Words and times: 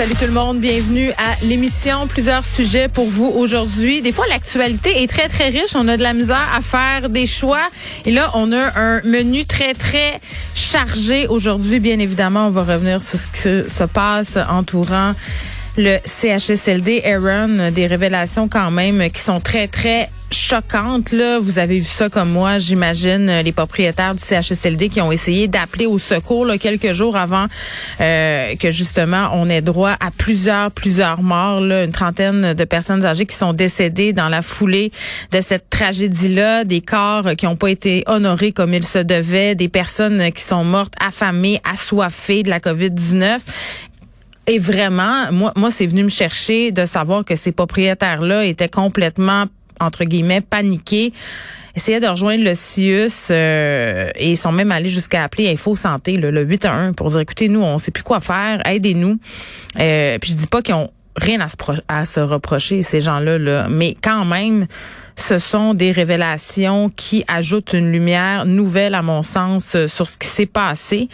Salut 0.00 0.14
tout 0.14 0.24
le 0.24 0.32
monde, 0.32 0.60
bienvenue 0.60 1.10
à 1.18 1.44
l'émission. 1.44 2.06
Plusieurs 2.06 2.46
sujets 2.46 2.88
pour 2.88 3.04
vous 3.04 3.26
aujourd'hui. 3.26 4.00
Des 4.00 4.12
fois, 4.12 4.24
l'actualité 4.28 5.02
est 5.02 5.06
très, 5.06 5.28
très 5.28 5.50
riche. 5.50 5.74
On 5.74 5.86
a 5.88 5.98
de 5.98 6.02
la 6.02 6.14
misère 6.14 6.48
à 6.56 6.62
faire 6.62 7.10
des 7.10 7.26
choix. 7.26 7.68
Et 8.06 8.10
là, 8.10 8.30
on 8.32 8.50
a 8.50 8.80
un 8.80 9.02
menu 9.02 9.44
très, 9.44 9.74
très 9.74 10.18
chargé 10.54 11.26
aujourd'hui. 11.26 11.80
Bien 11.80 11.98
évidemment, 11.98 12.46
on 12.46 12.50
va 12.50 12.62
revenir 12.62 13.02
sur 13.02 13.18
ce 13.18 13.26
qui 13.26 13.70
se 13.70 13.84
passe 13.84 14.38
entourant 14.48 15.12
le 15.76 15.98
CHSLD. 16.02 17.02
Aaron, 17.04 17.70
des 17.70 17.86
révélations 17.86 18.48
quand 18.48 18.70
même 18.70 19.10
qui 19.10 19.20
sont 19.20 19.40
très, 19.40 19.68
très 19.68 20.08
choquantes. 20.30 21.12
Là. 21.12 21.38
Vous 21.38 21.58
avez 21.58 21.78
vu 21.78 21.84
ça 21.84 22.08
comme 22.08 22.30
moi, 22.30 22.58
j'imagine, 22.58 23.40
les 23.42 23.52
propriétaires 23.52 24.14
du 24.14 24.22
CHSLD 24.22 24.88
qui 24.88 25.00
ont 25.00 25.12
essayé 25.12 25.48
d'appeler 25.48 25.86
au 25.86 25.98
secours 25.98 26.44
là, 26.44 26.58
quelques 26.58 26.92
jours 26.92 27.16
avant 27.16 27.46
euh, 28.00 28.54
que 28.56 28.70
justement 28.70 29.30
on 29.34 29.48
ait 29.48 29.62
droit 29.62 29.96
à 30.00 30.10
plusieurs, 30.10 30.70
plusieurs 30.70 31.22
morts, 31.22 31.60
là, 31.60 31.84
une 31.84 31.92
trentaine 31.92 32.54
de 32.54 32.64
personnes 32.64 33.04
âgées 33.04 33.26
qui 33.26 33.36
sont 33.36 33.52
décédées 33.52 34.12
dans 34.12 34.28
la 34.28 34.42
foulée 34.42 34.92
de 35.32 35.40
cette 35.40 35.70
tragédie-là, 35.70 36.64
des 36.64 36.80
corps 36.80 37.30
qui 37.36 37.46
n'ont 37.46 37.56
pas 37.56 37.70
été 37.70 38.04
honorés 38.06 38.52
comme 38.52 38.74
il 38.74 38.84
se 38.84 38.98
devait, 38.98 39.54
des 39.54 39.68
personnes 39.68 40.32
qui 40.32 40.42
sont 40.42 40.64
mortes 40.64 40.94
affamées, 41.00 41.60
assoiffées 41.64 42.42
de 42.42 42.50
la 42.50 42.60
COVID-19. 42.60 43.40
Et 44.46 44.58
vraiment, 44.58 45.30
moi, 45.32 45.52
moi, 45.56 45.70
c'est 45.70 45.86
venu 45.86 46.02
me 46.02 46.08
chercher 46.08 46.72
de 46.72 46.84
savoir 46.84 47.24
que 47.24 47.36
ces 47.36 47.52
propriétaires-là 47.52 48.44
étaient 48.46 48.68
complètement, 48.68 49.44
entre 49.80 50.04
guillemets, 50.04 50.40
paniqués 50.40 51.12
essayaient 51.76 52.00
de 52.00 52.06
rejoindre 52.06 52.44
le 52.44 52.54
CIUS 52.54 53.30
euh, 53.30 54.10
et 54.16 54.36
sont 54.36 54.52
même 54.52 54.72
allés 54.72 54.88
jusqu'à 54.88 55.22
appeler 55.24 55.50
Info 55.50 55.76
Santé, 55.76 56.16
le, 56.16 56.30
le 56.30 56.42
811, 56.42 56.94
pour 56.96 57.08
dire, 57.08 57.20
écoutez, 57.20 57.48
nous, 57.48 57.62
on 57.62 57.78
sait 57.78 57.90
plus 57.90 58.02
quoi 58.02 58.20
faire, 58.20 58.60
aidez-nous. 58.66 59.18
Euh, 59.78 60.18
puis 60.18 60.30
je 60.30 60.36
dis 60.36 60.46
pas 60.46 60.62
qu'ils 60.62 60.74
ont 60.74 60.90
rien 61.16 61.40
à 61.40 61.48
se, 61.48 61.56
à 61.88 62.04
se 62.04 62.20
reprocher, 62.20 62.82
ces 62.82 63.00
gens-là, 63.00 63.38
là, 63.38 63.68
mais 63.70 63.96
quand 64.00 64.24
même, 64.24 64.66
ce 65.20 65.38
sont 65.38 65.74
des 65.74 65.90
révélations 65.90 66.90
qui 66.94 67.24
ajoutent 67.28 67.72
une 67.72 67.92
lumière 67.92 68.46
nouvelle, 68.46 68.94
à 68.94 69.02
mon 69.02 69.22
sens, 69.22 69.76
sur 69.86 70.08
ce 70.08 70.16
qui 70.16 70.26
s'est 70.26 70.46
passé. 70.46 71.08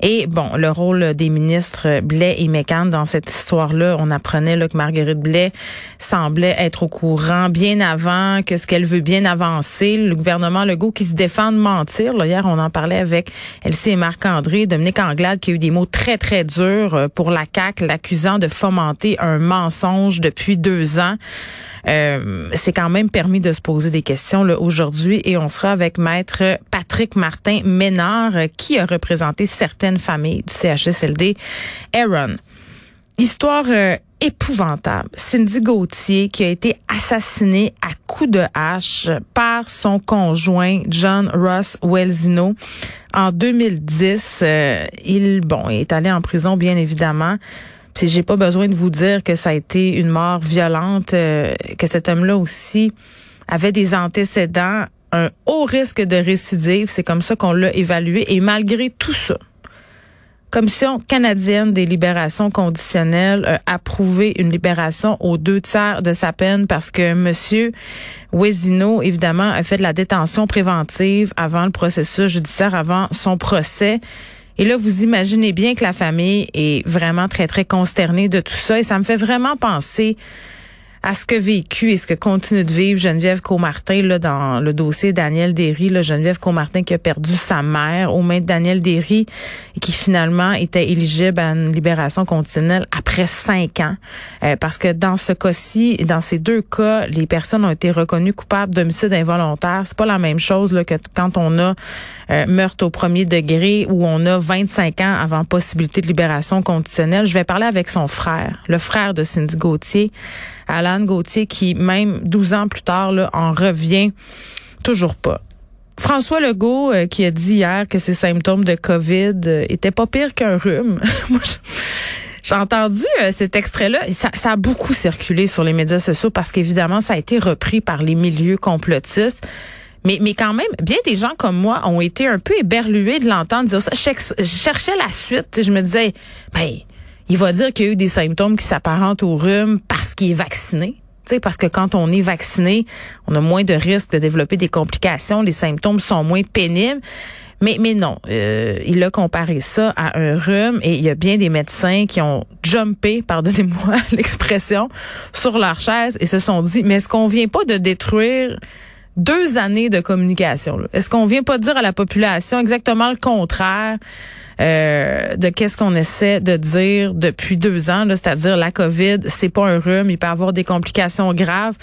Et 0.00 0.26
bon, 0.26 0.56
le 0.56 0.70
rôle 0.70 1.14
des 1.14 1.28
ministres 1.28 2.00
Blais 2.00 2.36
et 2.38 2.48
Mécan 2.48 2.86
dans 2.86 3.04
cette 3.04 3.30
histoire-là, 3.30 3.96
on 3.98 4.10
apprenait 4.10 4.56
là, 4.56 4.68
que 4.68 4.76
Marguerite 4.76 5.20
Blais 5.20 5.52
semblait 5.98 6.54
être 6.58 6.84
au 6.84 6.88
courant 6.88 7.48
bien 7.48 7.80
avant 7.80 8.42
que 8.42 8.56
ce 8.56 8.66
qu'elle 8.66 8.86
veut 8.86 9.00
bien 9.00 9.24
avancer. 9.24 9.96
Le 9.96 10.14
gouvernement 10.14 10.64
Legault 10.64 10.92
qui 10.92 11.04
se 11.04 11.14
défend 11.14 11.52
de 11.52 11.58
mentir. 11.58 12.16
Là, 12.16 12.26
hier, 12.26 12.44
on 12.46 12.58
en 12.58 12.70
parlait 12.70 12.98
avec 12.98 13.30
Elsie 13.62 13.90
et 13.90 13.96
Marc-André, 13.96 14.66
Dominique 14.66 14.98
Anglade 14.98 15.40
qui 15.40 15.50
a 15.50 15.54
eu 15.54 15.58
des 15.58 15.70
mots 15.70 15.86
très, 15.86 16.18
très 16.18 16.44
durs 16.44 17.08
pour 17.14 17.30
la 17.30 17.44
CAQ, 17.54 17.86
l'accusant 17.86 18.38
de 18.38 18.48
fomenter 18.48 19.18
un 19.20 19.38
mensonge 19.38 20.20
depuis 20.20 20.56
deux 20.56 20.98
ans. 20.98 21.16
Euh, 21.88 22.48
c'est 22.54 22.72
quand 22.72 22.90
même 22.90 23.10
permis 23.10 23.40
de 23.40 23.52
se 23.52 23.60
poser 23.60 23.90
des 23.90 24.02
questions 24.02 24.44
là, 24.44 24.60
aujourd'hui 24.60 25.20
et 25.24 25.36
on 25.36 25.48
sera 25.48 25.72
avec 25.72 25.98
maître 25.98 26.58
Patrick 26.70 27.16
Martin 27.16 27.60
Ménard 27.64 28.32
qui 28.56 28.78
a 28.78 28.86
représenté 28.86 29.46
certaines 29.46 29.98
familles 29.98 30.42
du 30.46 30.52
CHSLD. 30.52 31.36
Aaron, 31.94 32.36
histoire 33.18 33.64
euh, 33.68 33.96
épouvantable. 34.20 35.08
Cindy 35.14 35.60
Gauthier 35.60 36.28
qui 36.28 36.44
a 36.44 36.48
été 36.48 36.76
assassinée 36.88 37.72
à 37.80 37.88
coups 38.06 38.30
de 38.30 38.42
hache 38.54 39.08
par 39.34 39.68
son 39.68 39.98
conjoint 39.98 40.82
John 40.88 41.30
Ross 41.32 41.78
Welsino 41.82 42.54
en 43.14 43.32
2010. 43.32 44.40
Euh, 44.42 44.86
il 45.04 45.40
bon 45.40 45.68
est 45.70 45.92
allé 45.92 46.12
en 46.12 46.20
prison 46.20 46.56
bien 46.56 46.76
évidemment 46.76 47.36
j'ai 47.96 48.22
pas 48.22 48.36
besoin 48.36 48.68
de 48.68 48.74
vous 48.74 48.90
dire 48.90 49.22
que 49.22 49.34
ça 49.34 49.50
a 49.50 49.52
été 49.52 49.96
une 49.96 50.08
mort 50.08 50.40
violente, 50.40 51.14
euh, 51.14 51.54
que 51.78 51.86
cet 51.86 52.08
homme-là 52.08 52.36
aussi 52.36 52.92
avait 53.48 53.72
des 53.72 53.94
antécédents, 53.94 54.84
un 55.12 55.28
haut 55.46 55.64
risque 55.64 56.00
de 56.00 56.16
récidive. 56.16 56.88
C'est 56.88 57.04
comme 57.04 57.22
ça 57.22 57.36
qu'on 57.36 57.52
l'a 57.52 57.74
évalué. 57.74 58.32
Et 58.32 58.40
malgré 58.40 58.90
tout 58.90 59.12
ça, 59.12 59.36
Commission 60.50 60.98
canadienne 60.98 61.72
des 61.72 61.86
libérations 61.86 62.50
conditionnelles 62.50 63.44
a 63.46 63.72
approuvé 63.72 64.32
une 64.36 64.50
libération 64.50 65.16
aux 65.20 65.38
deux 65.38 65.60
tiers 65.60 66.02
de 66.02 66.12
sa 66.12 66.32
peine 66.32 66.66
parce 66.66 66.90
que 66.90 67.14
Monsieur 67.14 67.70
Wesino, 68.32 69.00
évidemment, 69.00 69.48
a 69.48 69.62
fait 69.62 69.76
de 69.76 69.82
la 69.82 69.92
détention 69.92 70.48
préventive 70.48 71.32
avant 71.36 71.64
le 71.64 71.70
processus 71.70 72.32
judiciaire, 72.32 72.74
avant 72.74 73.06
son 73.12 73.38
procès. 73.38 74.00
Et 74.60 74.66
là, 74.66 74.76
vous 74.76 75.04
imaginez 75.04 75.54
bien 75.54 75.74
que 75.74 75.82
la 75.82 75.94
famille 75.94 76.50
est 76.52 76.86
vraiment 76.86 77.28
très, 77.28 77.46
très 77.46 77.64
consternée 77.64 78.28
de 78.28 78.42
tout 78.42 78.52
ça. 78.52 78.78
Et 78.78 78.82
ça 78.82 78.98
me 78.98 79.04
fait 79.04 79.16
vraiment 79.16 79.56
penser 79.56 80.18
à 81.02 81.14
ce 81.14 81.24
que 81.24 81.34
vécu 81.34 81.90
et 81.92 81.96
ce 81.96 82.06
que 82.06 82.12
continue 82.12 82.62
de 82.62 82.70
vivre 82.70 83.00
Geneviève 83.00 83.40
Comartin 83.40 84.02
là, 84.02 84.18
dans 84.18 84.60
le 84.60 84.74
dossier 84.74 85.14
Daniel 85.14 85.54
Derry. 85.54 85.88
Là, 85.88 86.02
Geneviève 86.02 86.38
Comartin 86.38 86.82
qui 86.82 86.92
a 86.92 86.98
perdu 86.98 87.36
sa 87.36 87.62
mère 87.62 88.14
aux 88.14 88.20
mains 88.20 88.40
de 88.40 88.44
Daniel 88.44 88.82
Derry 88.82 89.24
et 89.76 89.80
qui 89.80 89.92
finalement 89.92 90.52
était 90.52 90.90
éligible 90.90 91.40
à 91.40 91.52
une 91.52 91.72
libération 91.72 92.26
conditionnelle 92.26 92.86
après 92.96 93.26
cinq 93.26 93.80
ans. 93.80 93.96
Euh, 94.42 94.56
parce 94.56 94.76
que 94.76 94.92
dans 94.92 95.16
ce 95.16 95.32
cas-ci, 95.32 95.96
dans 96.04 96.20
ces 96.20 96.38
deux 96.38 96.60
cas, 96.60 97.06
les 97.06 97.26
personnes 97.26 97.64
ont 97.64 97.70
été 97.70 97.90
reconnues 97.90 98.34
coupables 98.34 98.74
d'homicide 98.74 99.14
involontaire. 99.14 99.82
C'est 99.84 99.96
pas 99.96 100.06
la 100.06 100.18
même 100.18 100.38
chose 100.38 100.78
que 100.86 100.94
quand 101.14 101.38
on 101.38 101.58
a 101.58 101.74
euh, 102.30 102.46
meurtre 102.46 102.84
au 102.84 102.90
premier 102.90 103.24
degré 103.24 103.86
où 103.88 104.06
on 104.06 104.26
a 104.26 104.38
25 104.38 105.00
ans 105.00 105.14
avant 105.20 105.44
possibilité 105.44 106.02
de 106.02 106.06
libération 106.06 106.62
conditionnelle. 106.62 107.24
Je 107.24 107.32
vais 107.32 107.44
parler 107.44 107.66
avec 107.66 107.88
son 107.88 108.06
frère, 108.06 108.62
le 108.68 108.78
frère 108.78 109.14
de 109.14 109.24
Cindy 109.24 109.56
Gauthier. 109.56 110.12
Alan 110.70 111.00
Gauthier, 111.00 111.46
qui 111.46 111.74
même 111.74 112.20
12 112.24 112.54
ans 112.54 112.68
plus 112.68 112.82
tard 112.82 113.12
là, 113.12 113.30
en 113.32 113.52
revient 113.52 114.12
toujours 114.82 115.14
pas. 115.14 115.42
François 115.98 116.40
Legault 116.40 116.92
euh, 116.92 117.06
qui 117.06 117.26
a 117.26 117.30
dit 117.30 117.56
hier 117.56 117.86
que 117.86 117.98
ses 117.98 118.14
symptômes 118.14 118.64
de 118.64 118.74
COVID 118.74 119.34
euh, 119.46 119.66
étaient 119.68 119.90
pas 119.90 120.06
pires 120.06 120.32
qu'un 120.32 120.56
rhume. 120.56 120.98
Moi, 121.30 121.40
j'ai 122.42 122.54
entendu 122.54 123.04
euh, 123.22 123.30
cet 123.32 123.54
extrait-là. 123.54 124.00
Ça, 124.10 124.30
ça, 124.32 124.52
a 124.52 124.56
beaucoup 124.56 124.94
circulé 124.94 125.46
sur 125.46 125.62
les 125.62 125.74
médias 125.74 125.98
sociaux 125.98 126.30
parce 126.30 126.52
qu'évidemment, 126.52 127.02
ça 127.02 127.14
a 127.14 127.16
été 127.18 127.38
repris 127.38 127.82
par 127.82 128.02
les 128.02 128.14
milieux 128.14 128.56
complotistes. 128.56 129.46
Mais, 130.06 130.18
mais 130.22 130.32
quand 130.32 130.54
même, 130.54 130.66
bien 130.82 130.96
des 131.04 131.16
gens 131.16 131.32
comme 131.36 131.56
moi 131.56 131.86
ont 131.86 132.00
été 132.00 132.26
un 132.26 132.38
peu 132.38 132.54
éberlués 132.58 133.18
de 133.18 133.28
l'entendre 133.28 133.68
dire 133.68 133.82
ça. 133.82 133.90
Je 133.92 134.44
cherchais 134.44 134.96
la 134.96 135.10
suite. 135.10 135.60
Je 135.62 135.70
me 135.70 135.82
disais, 135.82 136.14
ben, 136.54 136.78
il 137.30 137.36
va 137.36 137.52
dire 137.52 137.72
qu'il 137.72 137.86
y 137.86 137.88
a 137.88 137.92
eu 137.92 137.96
des 137.96 138.08
symptômes 138.08 138.56
qui 138.56 138.66
s'apparentent 138.66 139.22
au 139.22 139.36
rhume 139.36 139.78
parce 139.86 140.14
qu'il 140.14 140.32
est 140.32 140.34
vacciné. 140.34 140.96
parce 141.40 141.56
que 141.56 141.68
quand 141.68 141.94
on 141.94 142.10
est 142.10 142.20
vacciné, 142.20 142.86
on 143.28 143.36
a 143.36 143.40
moins 143.40 143.62
de 143.62 143.72
risques 143.72 144.10
de 144.10 144.18
développer 144.18 144.56
des 144.56 144.68
complications, 144.68 145.40
les 145.40 145.52
symptômes 145.52 146.00
sont 146.00 146.24
moins 146.24 146.42
pénibles. 146.42 147.00
Mais, 147.62 147.76
mais 147.78 147.94
non, 147.94 148.16
euh, 148.28 148.78
il 148.84 149.02
a 149.04 149.10
comparé 149.10 149.60
ça 149.60 149.92
à 149.94 150.18
un 150.18 150.36
rhume 150.36 150.80
et 150.82 150.94
il 150.94 151.02
y 151.02 151.10
a 151.10 151.14
bien 151.14 151.36
des 151.36 151.50
médecins 151.50 152.06
qui 152.06 152.20
ont 152.20 152.46
jumpé, 152.64 153.22
pardonnez-moi 153.22 153.94
l'expression, 154.12 154.88
sur 155.32 155.56
leur 155.56 155.78
chaise 155.78 156.16
et 156.20 156.26
se 156.26 156.38
sont 156.40 156.62
dit, 156.62 156.82
mais 156.82 156.94
est-ce 156.94 157.08
qu'on 157.08 157.28
vient 157.28 157.48
pas 157.48 157.64
de 157.64 157.76
détruire 157.76 158.58
deux 159.16 159.56
années 159.56 159.88
de 159.88 160.00
communication? 160.00 160.78
Est-ce 160.92 161.10
qu'on 161.10 161.26
vient 161.26 161.44
pas 161.44 161.58
dire 161.58 161.76
à 161.76 161.82
la 161.82 161.92
population 161.92 162.58
exactement 162.58 163.10
le 163.10 163.16
contraire? 163.16 163.98
Euh, 164.60 165.36
de 165.36 165.48
qu'est-ce 165.48 165.76
qu'on 165.76 165.94
essaie 165.94 166.40
de 166.40 166.56
dire 166.56 167.14
depuis 167.14 167.56
deux 167.56 167.88
ans, 167.88 168.04
c'est-à-dire 168.08 168.56
la 168.56 168.70
COVID, 168.70 169.20
c'est 169.26 169.48
pas 169.48 169.66
un 169.66 169.78
rhume, 169.78 170.10
il 170.10 170.18
peut 170.18 170.26
avoir 170.26 170.52
des 170.52 170.64
complications 170.64 171.32
graves. 171.32 171.76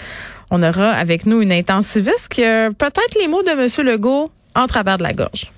On 0.50 0.62
aura 0.62 0.90
avec 0.90 1.26
nous 1.26 1.42
une 1.42 1.52
intensiviste 1.52 2.28
qui 2.28 2.44
a 2.44 2.70
peut-être 2.70 3.18
les 3.20 3.26
mots 3.26 3.42
de 3.42 3.50
M. 3.50 3.86
Legault 3.86 4.30
en 4.54 4.66
travers 4.66 4.96
de 4.96 5.02
la 5.02 5.12
gorge. 5.12 5.50